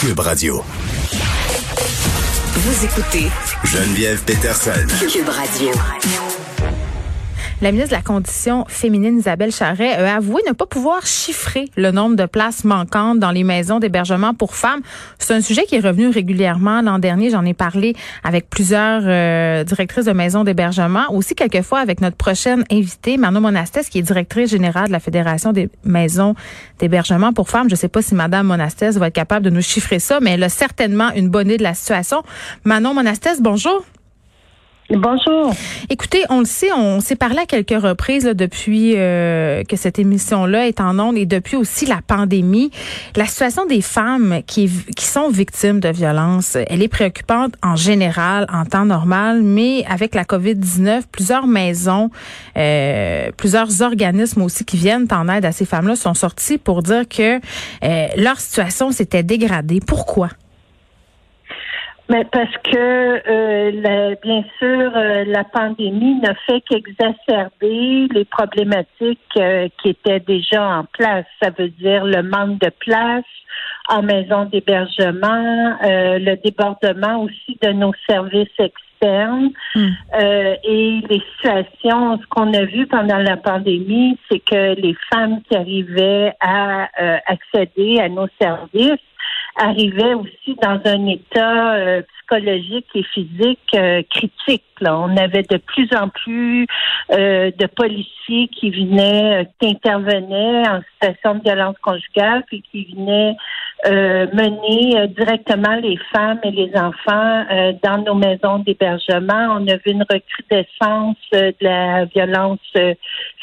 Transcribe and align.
Cube 0.00 0.18
Radio. 0.20 0.62
Vous 2.54 2.84
écoutez 2.84 3.28
Geneviève 3.64 4.22
Peterson. 4.24 4.86
Cube 5.10 5.28
Radio. 5.28 5.70
La 7.62 7.70
ministre 7.70 7.90
de 7.90 7.94
la 7.94 8.02
Condition 8.02 8.64
féminine, 8.66 9.18
Isabelle 9.18 9.52
Charret, 9.52 9.92
a 9.92 10.16
avoué 10.16 10.42
ne 10.48 10.52
pas 10.52 10.66
pouvoir 10.66 11.06
chiffrer 11.06 11.66
le 11.76 11.92
nombre 11.92 12.16
de 12.16 12.26
places 12.26 12.64
manquantes 12.64 13.20
dans 13.20 13.30
les 13.30 13.44
maisons 13.44 13.78
d'hébergement 13.78 14.34
pour 14.34 14.56
femmes. 14.56 14.80
C'est 15.20 15.32
un 15.32 15.40
sujet 15.40 15.62
qui 15.62 15.76
est 15.76 15.80
revenu 15.80 16.08
régulièrement 16.08 16.82
l'an 16.82 16.98
dernier. 16.98 17.30
J'en 17.30 17.44
ai 17.44 17.54
parlé 17.54 17.94
avec 18.24 18.50
plusieurs 18.50 19.02
euh, 19.04 19.62
directrices 19.62 20.06
de 20.06 20.12
maisons 20.12 20.42
d'hébergement, 20.42 21.04
aussi 21.12 21.36
quelquefois 21.36 21.78
avec 21.78 22.00
notre 22.00 22.16
prochaine 22.16 22.64
invitée, 22.68 23.16
Manon 23.16 23.40
Monastès, 23.40 23.88
qui 23.88 24.00
est 24.00 24.02
directrice 24.02 24.50
générale 24.50 24.88
de 24.88 24.92
la 24.92 24.98
Fédération 24.98 25.52
des 25.52 25.68
maisons 25.84 26.34
d'hébergement 26.80 27.32
pour 27.32 27.48
femmes. 27.48 27.68
Je 27.68 27.74
ne 27.74 27.78
sais 27.78 27.86
pas 27.86 28.02
si 28.02 28.16
Madame 28.16 28.48
Monastès 28.48 28.96
va 28.98 29.06
être 29.06 29.14
capable 29.14 29.44
de 29.44 29.50
nous 29.50 29.62
chiffrer 29.62 30.00
ça, 30.00 30.18
mais 30.18 30.32
elle 30.32 30.42
a 30.42 30.48
certainement 30.48 31.12
une 31.14 31.28
bonne 31.28 31.46
idée 31.46 31.58
de 31.58 31.62
la 31.62 31.74
situation. 31.74 32.24
Manon 32.64 32.92
Monastès, 32.92 33.40
bonjour. 33.40 33.84
Bonjour. 34.96 35.54
Écoutez, 35.88 36.22
on 36.28 36.40
le 36.40 36.44
sait, 36.44 36.70
on 36.70 37.00
s'est 37.00 37.16
parlé 37.16 37.38
à 37.38 37.46
quelques 37.46 37.82
reprises 37.82 38.26
là, 38.26 38.34
depuis 38.34 38.92
euh, 38.96 39.64
que 39.64 39.76
cette 39.76 39.98
émission-là 39.98 40.68
est 40.68 40.80
en 40.80 40.98
ondes 40.98 41.16
et 41.16 41.24
depuis 41.24 41.56
aussi 41.56 41.86
la 41.86 42.00
pandémie. 42.06 42.70
La 43.16 43.24
situation 43.24 43.64
des 43.64 43.80
femmes 43.80 44.42
qui, 44.46 44.70
qui 44.94 45.06
sont 45.06 45.30
victimes 45.30 45.80
de 45.80 45.88
violences, 45.88 46.58
elle 46.66 46.82
est 46.82 46.88
préoccupante 46.88 47.54
en 47.62 47.74
général, 47.74 48.46
en 48.52 48.66
temps 48.66 48.84
normal, 48.84 49.40
mais 49.42 49.82
avec 49.88 50.14
la 50.14 50.24
COVID-19, 50.24 51.04
plusieurs 51.10 51.46
maisons, 51.46 52.10
euh, 52.58 53.30
plusieurs 53.38 53.80
organismes 53.80 54.42
aussi 54.42 54.66
qui 54.66 54.76
viennent 54.76 55.08
en 55.10 55.26
aide 55.30 55.46
à 55.46 55.52
ces 55.52 55.64
femmes-là 55.64 55.96
sont 55.96 56.14
sortis 56.14 56.58
pour 56.58 56.82
dire 56.82 57.08
que 57.08 57.40
euh, 57.82 58.08
leur 58.18 58.38
situation 58.38 58.90
s'était 58.90 59.22
dégradée. 59.22 59.80
Pourquoi? 59.80 60.28
Mais 62.12 62.26
parce 62.26 62.54
que, 62.64 62.76
euh, 62.76 63.70
la, 63.72 64.14
bien 64.16 64.44
sûr, 64.58 64.92
euh, 64.94 65.24
la 65.24 65.44
pandémie 65.44 66.16
ne 66.16 66.34
fait 66.46 66.60
qu'exacerber 66.60 68.06
les 68.12 68.26
problématiques 68.26 69.18
euh, 69.38 69.68
qui 69.80 69.88
étaient 69.88 70.20
déjà 70.20 70.62
en 70.62 70.84
place. 70.92 71.24
Ça 71.42 71.48
veut 71.58 71.70
dire 71.70 72.04
le 72.04 72.22
manque 72.22 72.58
de 72.60 72.70
place 72.80 73.24
en 73.88 74.02
maison 74.02 74.44
d'hébergement, 74.44 75.76
le 75.82 76.34
débordement 76.36 77.22
aussi 77.22 77.58
de 77.62 77.72
nos 77.72 77.92
services 78.08 78.48
externes 78.58 78.82
Hmm. 79.74 79.88
et 80.62 81.02
les 81.10 81.20
situations. 81.34 82.20
Ce 82.20 82.26
qu'on 82.28 82.54
a 82.54 82.64
vu 82.66 82.86
pendant 82.86 83.18
la 83.18 83.36
pandémie, 83.36 84.16
c'est 84.30 84.38
que 84.38 84.80
les 84.80 84.94
femmes 85.12 85.40
qui 85.42 85.56
arrivaient 85.56 86.32
à 86.38 86.88
accéder 87.26 87.98
à 87.98 88.08
nos 88.08 88.28
services 88.40 89.00
arrivait 89.56 90.14
aussi 90.14 90.56
dans 90.62 90.80
un 90.84 91.06
état 91.06 91.74
euh, 91.74 92.02
psychologique 92.02 92.88
et 92.94 93.02
physique 93.02 93.74
euh, 93.74 94.02
critique. 94.10 94.64
On 94.86 95.16
avait 95.16 95.42
de 95.42 95.56
plus 95.56 95.88
en 95.96 96.08
plus 96.08 96.66
euh, 97.10 97.50
de 97.56 97.66
policiers 97.66 98.48
qui 98.48 98.70
venaient, 98.70 99.48
qui 99.60 99.68
intervenaient 99.68 100.68
en 100.68 100.80
situation 100.92 101.36
de 101.36 101.42
violence 101.42 101.76
conjugale, 101.82 102.44
puis 102.46 102.62
qui 102.70 102.94
venaient 102.94 103.36
mener 103.84 105.08
directement 105.08 105.74
les 105.82 105.98
femmes 106.14 106.38
et 106.44 106.52
les 106.52 106.70
enfants 106.76 107.44
dans 107.82 107.98
nos 108.04 108.14
maisons 108.14 108.60
d'hébergement. 108.60 109.56
On 109.58 109.66
a 109.66 109.74
vu 109.74 109.86
une 109.86 110.04
recrudescence 110.08 111.16
de 111.32 111.52
la 111.60 112.04
violence 112.04 112.60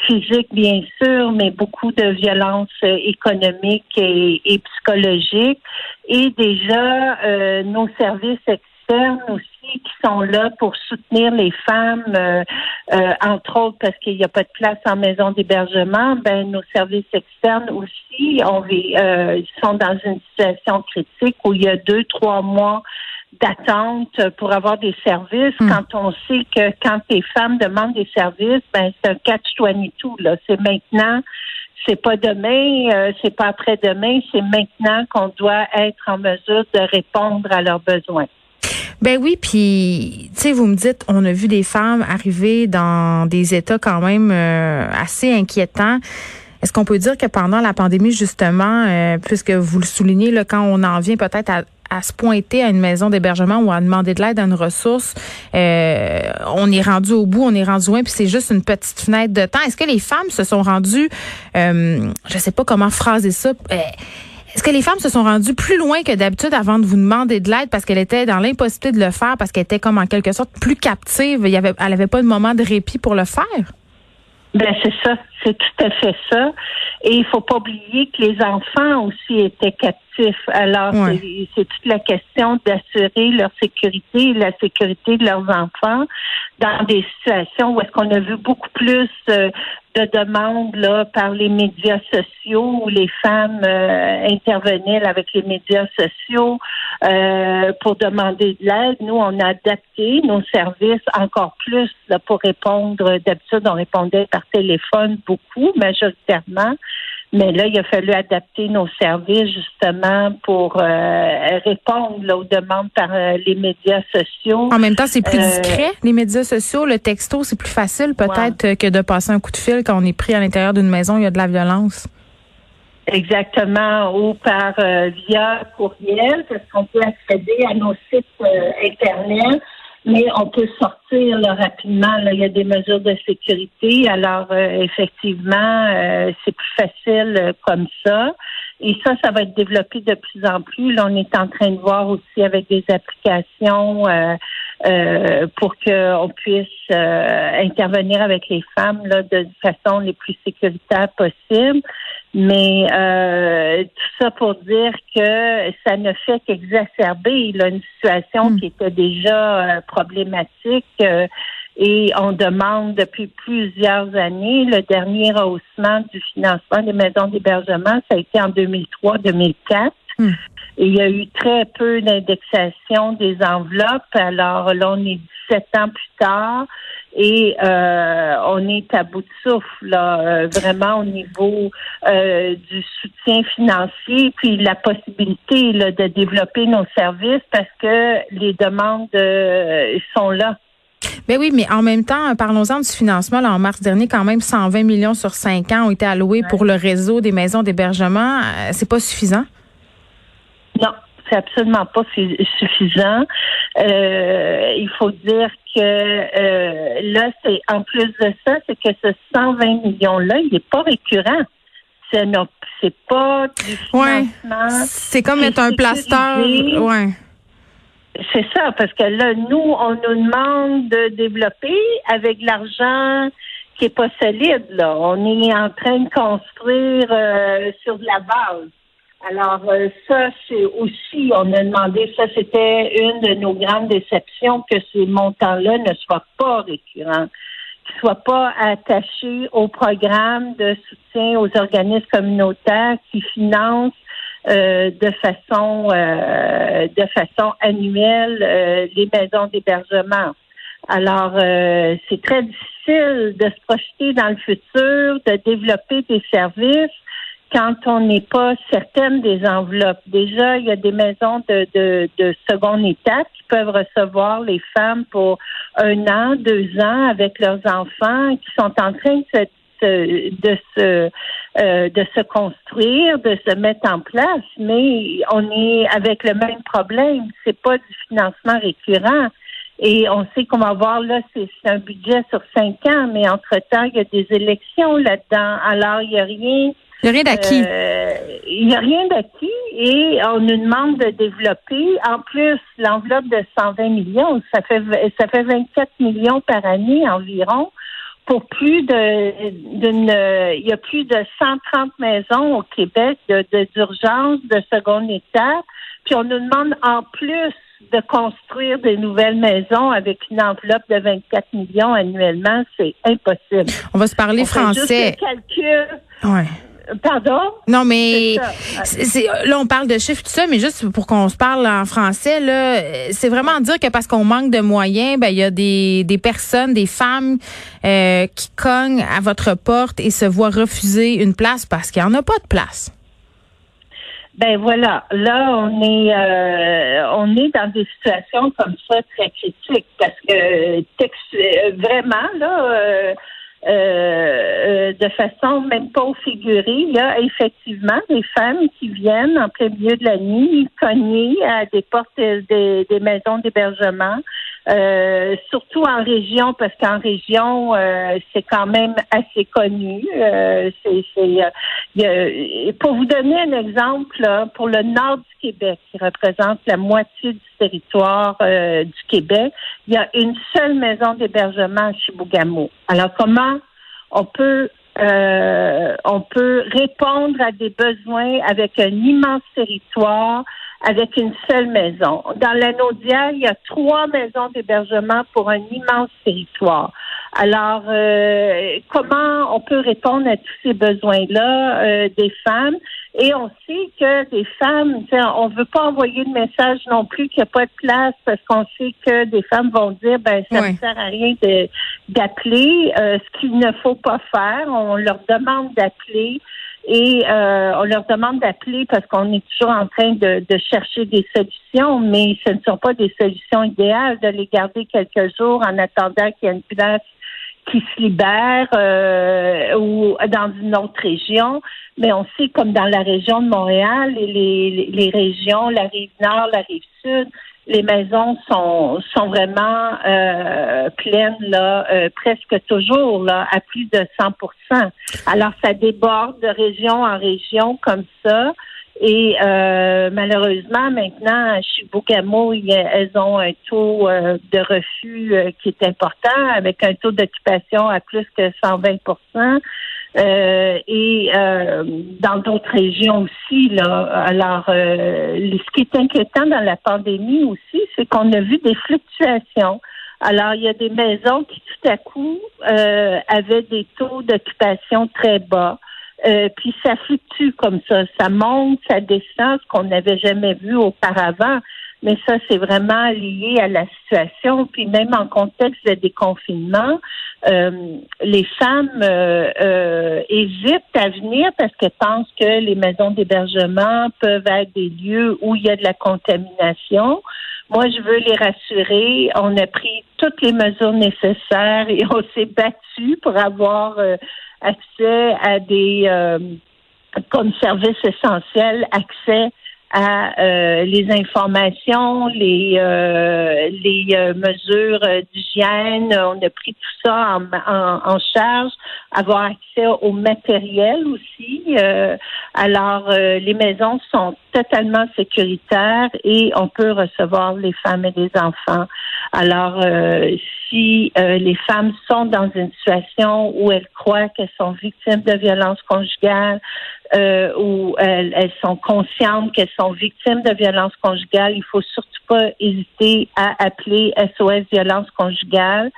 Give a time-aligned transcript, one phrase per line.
[0.06, 5.60] physique, bien sûr, mais beaucoup de violence économique et, et psychologique.
[6.08, 8.38] Et déjà, euh, nos services
[8.90, 12.42] externes aussi qui sont là pour soutenir les femmes, euh,
[12.92, 16.62] euh, entre autres parce qu'il n'y a pas de place en maison d'hébergement, ben nos
[16.74, 22.04] services externes aussi, on ils sont dans une situation critique où il y a deux,
[22.04, 22.82] trois mois
[23.40, 25.68] d'attente pour avoir des services Hmm.
[25.68, 29.90] quand on sait que quand les femmes demandent des services, ben c'est un catch 22
[30.18, 30.36] là.
[30.46, 31.20] C'est maintenant,
[31.86, 36.80] c'est pas demain, euh, c'est pas après-demain, c'est maintenant qu'on doit être en mesure de
[36.92, 38.26] répondre à leurs besoins.
[39.02, 43.26] Ben oui, puis tu sais, vous me dites, on a vu des femmes arriver dans
[43.26, 45.98] des états quand même euh, assez inquiétants.
[46.62, 50.44] Est-ce qu'on peut dire que pendant la pandémie, justement, euh, puisque vous le soulignez, là,
[50.44, 53.80] quand on en vient peut-être à, à se pointer à une maison d'hébergement ou à
[53.80, 55.14] demander de l'aide à une ressource,
[55.54, 56.20] euh,
[56.54, 59.32] on est rendu au bout, on est rendu loin, puis c'est juste une petite fenêtre
[59.32, 59.60] de temps.
[59.66, 61.08] Est-ce que les femmes se sont rendues,
[61.56, 63.76] euh, je sais pas comment phraser ça, euh,
[64.54, 67.40] est-ce que les femmes se sont rendues plus loin que d'habitude avant de vous demander
[67.40, 70.06] de l'aide parce qu'elle était dans l'impossibilité de le faire, parce qu'elle était comme en
[70.06, 73.14] quelque sorte plus captive, il y avait, elle avait pas de moment de répit pour
[73.14, 73.44] le faire?
[74.52, 76.52] Ben c'est ça, c'est tout à fait ça.
[77.04, 80.48] Et il faut pas oublier que les enfants aussi étaient captifs.
[80.48, 81.46] Alors Ouais.
[81.54, 86.04] c'est toute la question d'assurer leur sécurité et la sécurité de leurs enfants
[86.58, 89.50] dans des situations où est-ce qu'on a vu beaucoup plus euh,
[89.94, 95.86] de demandes là par les médias sociaux où les femmes euh, intervenaient avec les médias
[95.98, 96.58] sociaux
[97.04, 98.96] euh, pour demander de l'aide.
[99.00, 103.18] Nous, on a adapté nos services encore plus là, pour répondre.
[103.18, 106.76] D'habitude, on répondait par téléphone beaucoup, majoritairement.
[107.32, 112.90] Mais là, il a fallu adapter nos services justement pour euh, répondre là, aux demandes
[112.92, 114.68] par euh, les médias sociaux.
[114.72, 118.14] En même temps, c'est plus Euh, discret, les médias sociaux, le texto, c'est plus facile
[118.16, 120.74] peut-être euh, que de passer un coup de fil quand on est pris à l'intérieur
[120.74, 122.08] d'une maison, il y a de la violence.
[123.06, 129.62] Exactement, ou par euh, via courriel, parce qu'on peut accéder à nos sites euh, Internet,
[130.04, 132.16] mais on peut sortir là, rapidement.
[132.22, 134.08] Là, il y a des mesures de sécurité.
[134.08, 138.34] Alors, euh, effectivement, euh, c'est plus facile euh, comme ça.
[138.80, 140.94] Et ça, ça va être développé de plus en plus.
[140.94, 144.06] Là, on est en train de voir aussi avec des applications
[144.86, 151.08] euh, pour qu'on puisse euh, intervenir avec les femmes là, de façon les plus sécuritaire
[151.16, 151.80] possible.
[152.32, 158.58] Mais euh, tout ça pour dire que ça ne fait qu'exacerber une situation Hmm.
[158.58, 160.84] qui était déjà euh, problématique.
[161.02, 161.26] euh,
[161.76, 168.02] et on demande depuis plusieurs années le dernier rehaussement du financement des maisons d'hébergement.
[168.10, 169.90] Ça a été en 2003-2004.
[170.78, 174.14] Et il y a eu très peu d'indexation des enveloppes.
[174.14, 175.20] Alors là, on est
[175.50, 176.66] 17 ans plus tard
[177.16, 181.70] et euh, on est à bout de souffle, là, euh, vraiment au niveau
[182.08, 188.52] euh, du soutien financier, puis la possibilité là, de développer nos services parce que les
[188.54, 189.08] demandes
[190.16, 190.56] sont là.
[191.26, 193.40] Ben oui, mais en même temps, parlons-en du financement.
[193.40, 196.64] Là, en mars dernier, quand même, 120 millions sur 5 ans ont été alloués pour
[196.64, 198.40] le réseau des maisons d'hébergement.
[198.72, 199.44] C'est pas suffisant?
[200.80, 200.92] Non,
[201.28, 203.24] c'est absolument pas su- suffisant.
[203.78, 209.12] Euh, il faut dire que euh, là, c'est en plus de ça, c'est que ce
[209.34, 211.42] 120 millions-là, il n'est pas récurrent.
[212.12, 212.26] C'est
[213.08, 214.24] pas du Ouais.
[214.40, 214.68] financement.
[214.86, 216.16] C'est comme mettre un plaster.
[216.42, 216.78] sécurisé.
[216.78, 217.08] Ouais.
[218.32, 221.78] C'est ça, parce que là, nous, on nous demande de développer
[222.12, 223.30] avec l'argent
[223.78, 224.66] qui est pas solide.
[224.70, 228.68] Là, on est en train de construire euh, sur de la base.
[229.28, 234.62] Alors euh, ça, c'est aussi, on a demandé, ça c'était une de nos grandes déceptions
[234.70, 237.28] que ces montants-là ne soient pas récurrents,
[237.84, 243.92] qu'ils ne soient pas attachés au programme de soutien aux organismes communautaires qui financent
[244.48, 250.32] euh, de façon euh, de façon annuelle euh, les maisons d'hébergement.
[250.88, 256.90] Alors, euh, c'est très difficile de se projeter dans le futur, de développer des services
[257.52, 260.02] quand on n'est pas certaine des enveloppes.
[260.06, 264.60] Déjà, il y a des maisons de, de, de seconde étape qui peuvent recevoir les
[264.76, 265.38] femmes pour
[265.76, 269.46] un an, deux ans avec leurs enfants qui sont en train de se
[269.82, 271.10] de se
[271.58, 276.62] euh, de se construire, de se mettre en place, mais on est avec le même
[276.64, 277.24] problème.
[277.44, 279.28] C'est pas du financement récurrent.
[279.82, 283.84] Et on sait qu'on va avoir là, c'est un budget sur cinq ans, mais entre-temps,
[283.84, 285.56] il y a des élections là-dedans.
[285.64, 286.72] Alors, il n'y a rien.
[287.02, 287.62] Il n'y a rien d'acquis.
[287.66, 288.10] euh,
[288.46, 291.86] il n'y a rien d'acquis et on nous demande de développer.
[292.06, 294.82] En plus, l'enveloppe de 120 millions, ça fait
[295.18, 297.70] ça fait 24 millions par année environ
[298.26, 300.08] pour plus de d'une
[300.58, 305.64] il y a plus de 130 maisons au Québec de de- d'urgence de, seconde étape
[306.04, 307.52] puis on nous demande en plus
[307.92, 313.70] de construire des nouvelles maisons avec une enveloppe de 24 millions annuellement, c'est impossible.
[313.94, 315.16] On va se parler On fait juste français.
[315.18, 315.98] le calcul.
[316.24, 316.46] Ouais.
[317.02, 317.40] Pardon?
[317.68, 318.36] Non, mais
[318.84, 321.84] c'est- là, on parle de chiffres, tout ça, mais juste pour qu'on se parle en
[321.84, 325.42] français, là, euh, c'est vraiment dire que parce qu'on manque de moyens, ben il y
[325.42, 327.38] a des, des personnes, des femmes
[327.84, 332.08] euh, qui cognent à votre porte et se voient refuser une place parce qu'il n'y
[332.08, 332.92] en a pas de place.
[334.38, 339.86] Ben voilà, là on est euh, on est dans des situations comme ça très critiques
[339.98, 343.14] parce que texte, euh, vraiment là
[343.66, 348.88] euh, euh, euh, de façon même pas figuré, il y a effectivement des femmes qui
[348.88, 354.18] viennent en plein milieu de la nuit cogner à des portes des, des maisons d'hébergement,
[354.68, 360.06] euh, surtout en région parce qu'en région euh, c'est quand même assez connu.
[360.14, 360.70] Euh,
[361.98, 366.76] euh, pour vous donner un exemple, là, pour le nord du Québec, qui représente la
[366.76, 369.52] moitié du territoire euh, du Québec,
[369.88, 372.70] il y a une seule maison d'hébergement à Chibougamau.
[372.88, 373.58] Alors, comment
[374.10, 374.68] on peut
[375.00, 380.44] euh, on peut répondre à des besoins avec un immense territoire,
[380.86, 382.22] avec une seule maison.
[382.36, 386.92] Dans l'Anaudière, il y a trois maisons d'hébergement pour un immense territoire.
[387.36, 392.76] Alors, euh, comment on peut répondre à tous ces besoins-là euh, des femmes?
[393.18, 397.04] Et on sait que des femmes, tu sais, on veut pas envoyer le message non
[397.04, 400.18] plus qu'il n'y a pas de place parce qu'on sait que des femmes vont dire,
[400.20, 401.68] ben ça ne sert à rien de-
[402.08, 402.92] d'appeler.
[403.00, 406.40] Euh, ce qu'il ne faut pas faire, on leur demande d'appeler.
[406.86, 411.04] Et euh, on leur demande d'appeler parce qu'on est toujours en train de, de chercher
[411.04, 415.62] des solutions, mais ce ne sont pas des solutions idéales de les garder quelques jours
[415.66, 417.02] en attendant qu'il y ait une place
[417.66, 421.60] qui se libère euh, ou dans une autre région.
[421.98, 426.10] Mais on sait, comme dans la région de Montréal les, les, les régions, la rive
[426.20, 427.28] nord, la rive sud,
[427.66, 434.06] les maisons sont, sont vraiment euh, pleines là, euh, presque toujours là, à plus de
[434.18, 434.90] 100%
[435.26, 438.52] Alors, ça déborde de région en région comme ça.
[439.02, 445.70] Et euh, malheureusement, maintenant, chez Boucamo, elles ont un taux euh, de refus euh, qui
[445.70, 449.60] est important, avec un taux d'occupation à plus que 120%
[450.16, 451.30] et
[452.20, 453.68] dans d'autres régions aussi.
[453.68, 454.24] Là.
[454.26, 459.80] Alors, ce qui est inquiétant dans la pandémie aussi, c'est qu'on a vu des fluctuations.
[460.20, 465.38] Alors, il y a des maisons qui tout à coup avaient des taux d'occupation très
[465.38, 465.78] bas.
[466.26, 468.02] Euh, puis ça fluctue comme ça.
[468.18, 471.60] Ça monte, ça descend, ce qu'on n'avait jamais vu auparavant.
[472.02, 474.66] Mais ça, c'est vraiment lié à la situation.
[474.66, 476.98] Puis même en contexte de déconfinement,
[477.48, 484.46] euh, les femmes euh, hésitent à venir parce qu'elles pensent que les maisons d'hébergement peuvent
[484.46, 487.22] être des lieux où il y a de la contamination.
[487.68, 489.30] Moi, je veux les rassurer.
[489.36, 493.96] On a pris toutes les mesures nécessaires et on s'est battu pour avoir
[494.60, 496.38] accès à des euh,
[497.30, 499.50] comme service essentiel, accès
[499.92, 505.00] à euh, les informations, les euh, les euh, mesures
[505.32, 506.14] d'hygiène.
[506.16, 508.70] On a pris tout ça en, en, charge,
[509.10, 511.76] avoir accès au matériel aussi.
[512.54, 518.86] alors, les maisons sont totalement sécuritaires et on peut recevoir les femmes et les enfants.
[519.32, 519.80] Alors,
[520.68, 525.82] si les femmes sont dans une situation où elles croient qu'elles sont victimes de violences
[525.82, 526.60] conjugales,
[527.14, 532.22] euh, où elles, elles, sont conscientes qu'elles sont victimes de violences conjugales, il faut surtout
[532.28, 535.90] pas hésiter à appeler SOS violence conjugale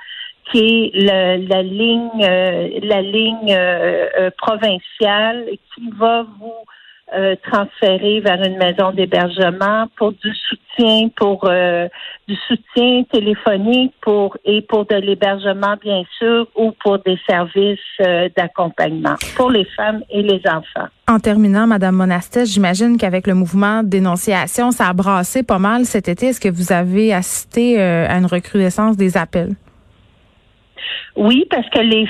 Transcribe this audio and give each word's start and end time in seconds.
qui 0.51 0.57
est 0.57 0.91
le, 0.95 1.47
la 1.47 1.61
ligne 1.61 2.09
euh, 2.23 2.79
la 2.81 3.01
ligne 3.01 3.53
euh, 3.53 4.09
euh, 4.17 4.31
provinciale 4.37 5.45
qui 5.73 5.89
va 5.91 6.23
vous 6.39 6.65
euh, 7.15 7.35
transférer 7.43 8.19
vers 8.21 8.41
une 8.41 8.57
maison 8.57 8.91
d'hébergement 8.91 9.85
pour 9.97 10.13
du 10.13 10.31
soutien, 10.33 11.09
pour 11.15 11.45
euh, 11.45 11.87
du 12.27 12.35
soutien 12.47 13.03
téléphonique 13.11 13.93
pour 14.01 14.37
et 14.45 14.61
pour 14.61 14.85
de 14.85 14.95
l'hébergement 14.95 15.75
bien 15.81 16.03
sûr 16.17 16.47
ou 16.55 16.71
pour 16.83 16.99
des 16.99 17.19
services 17.29 17.79
euh, 18.01 18.29
d'accompagnement 18.35 19.15
pour 19.35 19.51
les 19.51 19.65
femmes 19.65 20.01
et 20.09 20.21
les 20.23 20.41
enfants. 20.47 20.87
En 21.07 21.19
terminant, 21.19 21.67
Madame 21.67 21.95
Monastet, 21.95 22.45
j'imagine 22.45 22.97
qu'avec 22.97 23.27
le 23.27 23.35
mouvement 23.35 23.83
dénonciation, 23.83 24.71
ça 24.71 24.87
a 24.87 24.93
brassé 24.93 25.43
pas 25.43 25.59
mal 25.59 25.85
cet 25.85 26.07
été. 26.07 26.27
Est-ce 26.27 26.39
que 26.39 26.49
vous 26.49 26.71
avez 26.71 27.13
assisté 27.13 27.79
à 27.79 28.17
une 28.17 28.25
recrudescence 28.25 28.97
des 28.97 29.17
appels? 29.17 29.55
Oui, 31.15 31.45
parce 31.49 31.69
que 31.69 31.79
les 31.79 32.07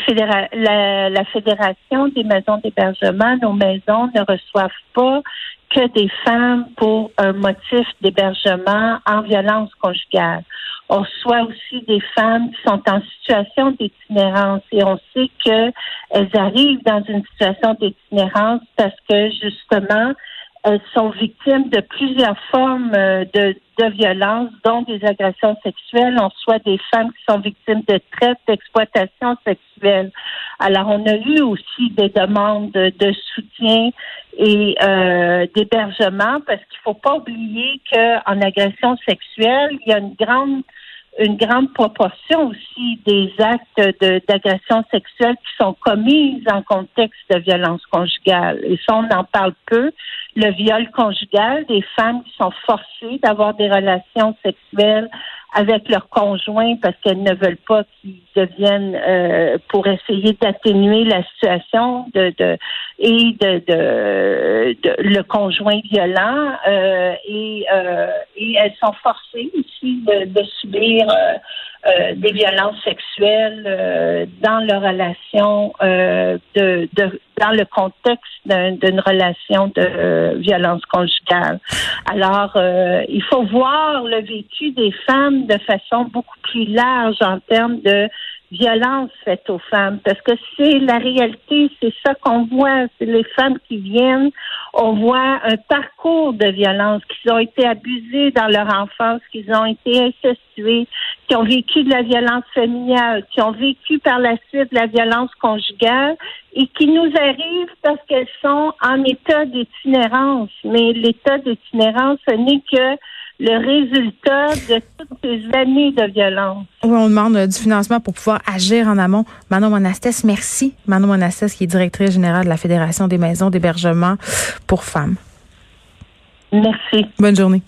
la, 0.53 1.09
la, 1.09 1.25
Fédération 1.25 2.07
des 2.09 2.23
maisons 2.23 2.57
d'hébergement, 2.63 3.37
nos 3.41 3.51
maisons 3.51 4.09
ne 4.15 4.21
reçoivent 4.21 4.69
pas 4.93 5.21
que 5.69 5.87
des 5.93 6.09
femmes 6.23 6.67
pour 6.77 7.11
un 7.17 7.33
motif 7.33 7.85
d'hébergement 8.01 8.99
en 9.05 9.21
violence 9.23 9.71
conjugale. 9.81 10.43
On 10.89 11.01
reçoit 11.01 11.41
aussi 11.41 11.83
des 11.85 11.99
femmes 12.15 12.51
qui 12.51 12.61
sont 12.65 12.81
en 12.87 13.01
situation 13.01 13.71
d'itinérance 13.71 14.61
et 14.71 14.83
on 14.83 14.97
sait 15.13 15.29
qu'elles 15.43 16.29
arrivent 16.33 16.83
dans 16.85 17.03
une 17.03 17.23
situation 17.31 17.75
d'itinérance 17.81 18.61
parce 18.77 18.95
que 19.09 19.29
justement, 19.31 20.13
elles 20.63 20.81
sont 20.93 21.09
victimes 21.09 21.69
de 21.69 21.81
plusieurs 21.81 22.37
formes 22.49 22.93
euh, 22.95 23.25
de, 23.33 23.55
de 23.79 23.89
violence, 23.91 24.49
dont 24.63 24.81
des 24.83 25.03
agressions 25.03 25.57
sexuelles. 25.63 26.17
On 26.21 26.29
soit 26.29 26.63
des 26.63 26.79
femmes 26.91 27.11
qui 27.11 27.23
sont 27.27 27.39
victimes 27.39 27.81
de 27.87 27.99
traite, 28.11 28.37
d'exploitation 28.47 29.35
sexuelle. 29.45 30.11
Alors, 30.59 30.87
on 30.87 31.05
a 31.05 31.15
eu 31.15 31.41
aussi 31.41 31.89
des 31.91 32.09
demandes 32.09 32.71
de, 32.71 33.13
soutien 33.35 33.89
et 34.37 34.75
euh, 34.81 35.45
d'hébergement 35.53 36.39
parce 36.47 36.61
qu'il 36.69 36.79
faut 36.83 36.93
pas 36.93 37.15
oublier 37.15 37.81
qu'en 37.91 38.41
agression 38.41 38.97
sexuelle, 39.07 39.77
il 39.85 39.91
y 39.91 39.93
a 39.93 39.99
une 39.99 40.15
grande 40.15 40.63
une 41.19 41.37
grande 41.37 41.73
proportion 41.73 42.47
aussi 42.49 42.99
des 43.05 43.31
actes 43.39 43.99
d'agression 44.27 44.83
sexuelle 44.91 45.35
qui 45.35 45.63
sont 45.63 45.75
commis 45.85 46.43
en 46.51 46.61
contexte 46.63 47.21
de 47.29 47.39
violence 47.39 47.85
conjugale. 47.91 48.59
Et 48.63 48.79
ça, 48.87 48.95
on 48.95 49.07
en 49.15 49.23
parle 49.23 49.53
peu. 49.67 49.91
Le 50.35 50.51
viol 50.51 50.89
conjugal, 50.91 51.65
des 51.67 51.83
femmes 51.95 52.23
qui 52.23 52.33
sont 52.35 52.51
forcées 52.65 53.19
d'avoir 53.21 53.53
des 53.53 53.69
relations 53.69 54.35
sexuelles 54.43 55.09
avec 55.53 55.87
leurs 55.89 56.09
conjoints 56.09 56.75
parce 56.81 56.95
qu'elles 57.03 57.23
ne 57.23 57.33
veulent 57.35 57.57
pas 57.67 57.83
qu'ils 58.01 58.21
deviennent 58.35 58.95
euh, 58.95 59.57
pour 59.69 59.87
essayer 59.87 60.35
d'atténuer 60.41 61.03
la 61.03 61.23
situation 61.23 62.05
de, 62.13 62.33
de 62.37 62.57
et 62.99 63.35
de, 63.39 63.59
de, 63.67 64.95
le 64.99 65.21
conjoint 65.23 65.79
violent 65.91 66.53
euh, 66.67 67.13
et, 67.27 67.65
euh, 67.73 68.07
et 68.35 68.55
elles 68.59 68.73
sont 68.83 68.93
forcées 69.01 69.51
aussi 69.57 70.03
de, 70.05 70.25
de 70.25 70.43
subir 70.61 71.07
euh, 71.85 72.13
des 72.15 72.31
violences 72.31 72.81
sexuelles 72.85 73.63
euh, 73.65 74.25
dans 74.41 74.59
leur 74.59 74.81
relation, 74.83 75.73
euh, 75.81 76.37
de, 76.55 76.87
de, 76.93 77.19
dans 77.43 77.51
le 77.51 77.65
contexte 77.65 78.23
d'une 78.45 78.99
relation 78.99 79.71
de 79.75 80.37
violence 80.39 80.81
conjugale. 80.85 81.59
Alors, 82.09 82.53
il 83.09 83.23
faut 83.29 83.43
voir 83.43 84.03
le 84.03 84.21
vécu 84.21 84.71
des 84.71 84.91
femmes 85.05 85.45
de 85.47 85.57
façon 85.59 86.05
beaucoup 86.05 86.39
plus 86.43 86.65
large 86.65 87.17
en 87.21 87.39
termes 87.39 87.81
de 87.81 88.07
violence 88.53 89.09
faite 89.25 89.49
aux 89.49 89.59
femmes, 89.71 89.99
parce 90.05 90.21
que 90.21 90.33
c'est 90.55 90.79
la 90.79 90.99
réalité, 90.99 91.71
c'est 91.81 91.93
ça 92.05 92.13
qu'on 92.15 92.45
voit, 92.45 92.85
c'est 92.97 93.05
les 93.05 93.23
femmes 93.35 93.57
qui 93.67 93.77
viennent, 93.77 94.29
on 94.73 94.93
voit 94.93 95.39
un 95.43 95.57
parcours 95.67 96.33
de 96.33 96.47
violence, 96.51 97.01
qu'ils 97.05 97.31
ont 97.31 97.39
été 97.39 97.65
abusées 97.65 98.31
dans 98.31 98.47
leur 98.47 98.67
enfance, 98.67 99.21
qu'ils 99.31 99.51
ont 99.51 99.65
été 99.65 100.03
incestuées, 100.03 100.87
qui 101.27 101.35
ont 101.35 101.43
vécu 101.43 101.83
de 101.83 101.89
la 101.89 102.03
violence 102.03 102.43
familiale, 102.53 103.25
qui 103.31 103.41
ont 103.41 103.51
vécu 103.51 103.99
par 103.99 104.19
la 104.19 104.35
suite 104.49 104.71
de 104.71 104.79
la 104.79 104.87
violence 104.87 105.31
conjugale 105.41 106.15
et 106.53 106.67
qui 106.67 106.87
nous 106.87 107.11
arrivent 107.19 107.75
parce 107.81 107.99
qu'elles 108.07 108.27
sont 108.41 108.73
en 108.81 109.03
état 109.03 109.45
d'itinérance. 109.45 110.51
Mais 110.63 110.93
l'état 110.93 111.39
d'itinérance, 111.39 112.19
ce 112.27 112.35
n'est 112.35 112.61
que 112.71 112.97
le 113.43 113.57
résultat 113.57 114.55
de 114.69 114.81
toutes 114.97 115.17
ces 115.21 115.57
années 115.57 115.91
de 115.91 116.11
violence. 116.13 116.65
Oui, 116.81 116.95
on 116.95 117.09
demande 117.09 117.35
euh, 117.35 117.45
du 117.45 117.57
financement 117.57 117.99
pour 117.99 118.13
pouvoir 118.13 118.41
agir 118.51 118.87
en 118.87 118.97
amont. 118.97 119.25
Manon 119.49 119.69
Monastès, 119.69 120.23
merci. 120.23 120.73
Manon 120.87 121.07
Monastès, 121.07 121.53
qui 121.53 121.65
est 121.65 121.67
directrice 121.67 122.11
générale 122.11 122.45
de 122.45 122.49
la 122.49 122.57
Fédération 122.57 123.09
des 123.09 123.17
maisons 123.17 123.49
d'hébergement 123.49 124.15
pour 124.65 124.85
femmes. 124.85 125.15
Merci. 126.53 127.05
Bonne 127.19 127.35
journée. 127.35 127.61